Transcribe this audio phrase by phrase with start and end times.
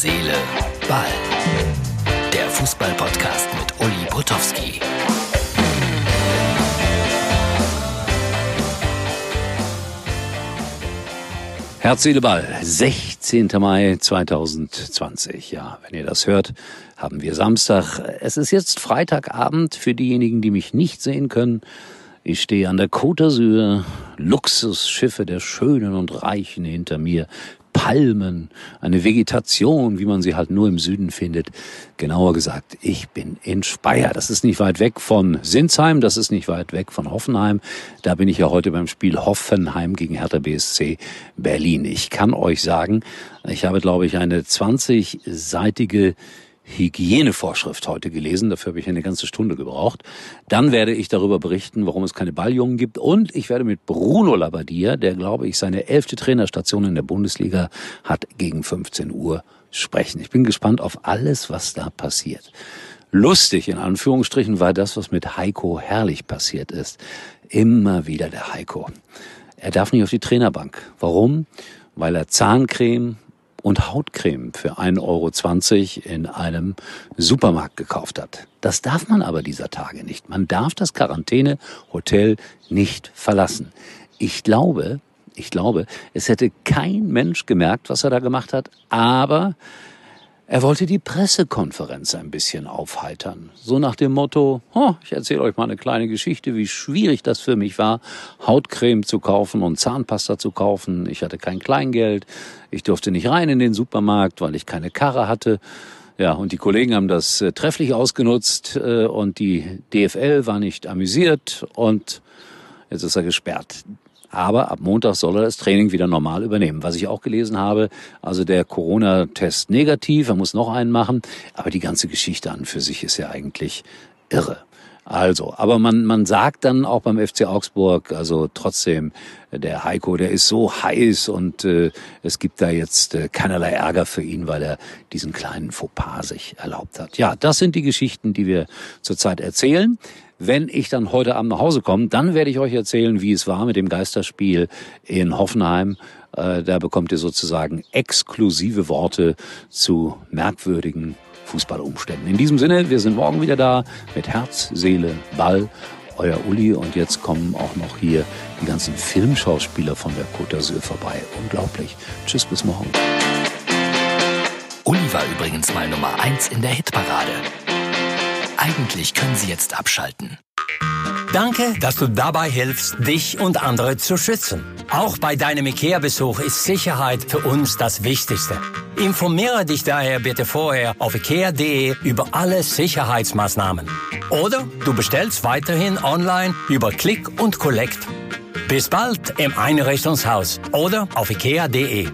[0.00, 0.34] Seele,
[0.88, 1.04] Ball.
[2.32, 4.78] Der Fußball-Podcast mit Uli Potowski.
[11.80, 12.46] Herz, Seele, Ball.
[12.62, 13.48] 16.
[13.58, 15.50] Mai 2020.
[15.50, 16.54] Ja, wenn ihr das hört,
[16.96, 17.98] haben wir Samstag.
[18.20, 21.60] Es ist jetzt Freitagabend für diejenigen, die mich nicht sehen können.
[22.22, 23.84] Ich stehe an der Côte d'Azur,
[24.16, 27.26] Luxusschiffe der Schönen und Reichen hinter mir,
[27.78, 28.50] Palmen,
[28.80, 31.50] eine Vegetation, wie man sie halt nur im Süden findet.
[31.96, 34.10] Genauer gesagt, ich bin in Speyer.
[34.12, 37.60] Das ist nicht weit weg von Sinsheim, das ist nicht weit weg von Hoffenheim.
[38.02, 40.98] Da bin ich ja heute beim Spiel Hoffenheim gegen Hertha BSC
[41.36, 41.84] Berlin.
[41.84, 43.02] Ich kann euch sagen,
[43.46, 46.16] ich habe, glaube ich, eine 20-seitige
[46.76, 48.50] Hygienevorschrift heute gelesen.
[48.50, 50.02] Dafür habe ich eine ganze Stunde gebraucht.
[50.48, 52.98] Dann werde ich darüber berichten, warum es keine Balljungen gibt.
[52.98, 57.70] Und ich werde mit Bruno Labbadia, der, glaube ich, seine elfte Trainerstation in der Bundesliga
[58.04, 60.20] hat, gegen 15 Uhr sprechen.
[60.20, 62.52] Ich bin gespannt auf alles, was da passiert.
[63.10, 66.98] Lustig, in Anführungsstrichen, war das, was mit Heiko Herrlich passiert ist.
[67.48, 68.90] Immer wieder der Heiko.
[69.56, 70.80] Er darf nicht auf die Trainerbank.
[71.00, 71.46] Warum?
[71.96, 73.16] Weil er Zahncreme
[73.68, 75.02] und Hautcreme für 1,20
[76.06, 76.74] Euro in einem
[77.18, 78.46] Supermarkt gekauft hat.
[78.62, 80.30] Das darf man aber dieser Tage nicht.
[80.30, 82.36] Man darf das Quarantänehotel
[82.70, 83.70] nicht verlassen.
[84.16, 85.00] Ich glaube,
[85.34, 89.54] ich glaube, es hätte kein Mensch gemerkt, was er da gemacht hat, aber
[90.50, 93.50] er wollte die Pressekonferenz ein bisschen aufheitern.
[93.54, 97.40] So nach dem Motto, oh, ich erzähle euch mal eine kleine Geschichte, wie schwierig das
[97.40, 98.00] für mich war,
[98.46, 101.06] Hautcreme zu kaufen und Zahnpasta zu kaufen.
[101.06, 102.24] Ich hatte kein Kleingeld.
[102.70, 105.60] Ich durfte nicht rein in den Supermarkt, weil ich keine Karre hatte.
[106.16, 110.86] Ja, und die Kollegen haben das äh, trefflich ausgenutzt äh, und die DFL war nicht
[110.86, 112.22] amüsiert und
[112.90, 113.84] jetzt ist er gesperrt.
[114.30, 116.82] Aber ab Montag soll er das Training wieder normal übernehmen.
[116.82, 117.88] Was ich auch gelesen habe,
[118.20, 121.22] also der Corona-Test negativ, er muss noch einen machen.
[121.54, 123.84] Aber die ganze Geschichte an für sich ist ja eigentlich
[124.28, 124.58] irre.
[125.10, 129.12] Also, aber man, man sagt dann auch beim FC Augsburg, also trotzdem,
[129.50, 134.04] der Heiko, der ist so heiß und äh, es gibt da jetzt äh, keinerlei Ärger
[134.04, 134.78] für ihn, weil er
[135.14, 137.16] diesen kleinen Fauxpas sich erlaubt hat.
[137.16, 138.66] Ja, das sind die Geschichten, die wir
[139.00, 139.96] zurzeit erzählen.
[140.40, 143.48] Wenn ich dann heute Abend nach Hause komme, dann werde ich euch erzählen, wie es
[143.48, 144.68] war mit dem Geisterspiel
[145.04, 145.96] in Hoffenheim.
[146.36, 149.34] Äh, da bekommt ihr sozusagen exklusive Worte
[149.68, 151.16] zu merkwürdigen
[151.46, 152.28] Fußballumständen.
[152.28, 153.82] In diesem Sinne, wir sind morgen wieder da
[154.14, 155.68] mit Herz, Seele, Ball.
[156.18, 158.24] Euer Uli und jetzt kommen auch noch hier
[158.60, 161.20] die ganzen Filmschauspieler von der Côte d'Azur vorbei.
[161.42, 161.96] Unglaublich.
[162.26, 162.90] Tschüss, bis morgen.
[164.84, 167.32] Uli war übrigens mal Nummer eins in der Hitparade.
[168.58, 170.36] Eigentlich können Sie jetzt abschalten.
[171.32, 174.64] Danke, dass du dabei hilfst, dich und andere zu schützen.
[174.90, 178.60] Auch bei deinem IKEA-Besuch ist Sicherheit für uns das Wichtigste.
[178.96, 183.88] Informiere dich daher bitte vorher auf IKEA.de über alle Sicherheitsmaßnahmen.
[184.30, 187.98] Oder du bestellst weiterhin online über Click und Collect.
[188.68, 192.08] Bis bald im Einrichtungshaus oder auf IKEA.de.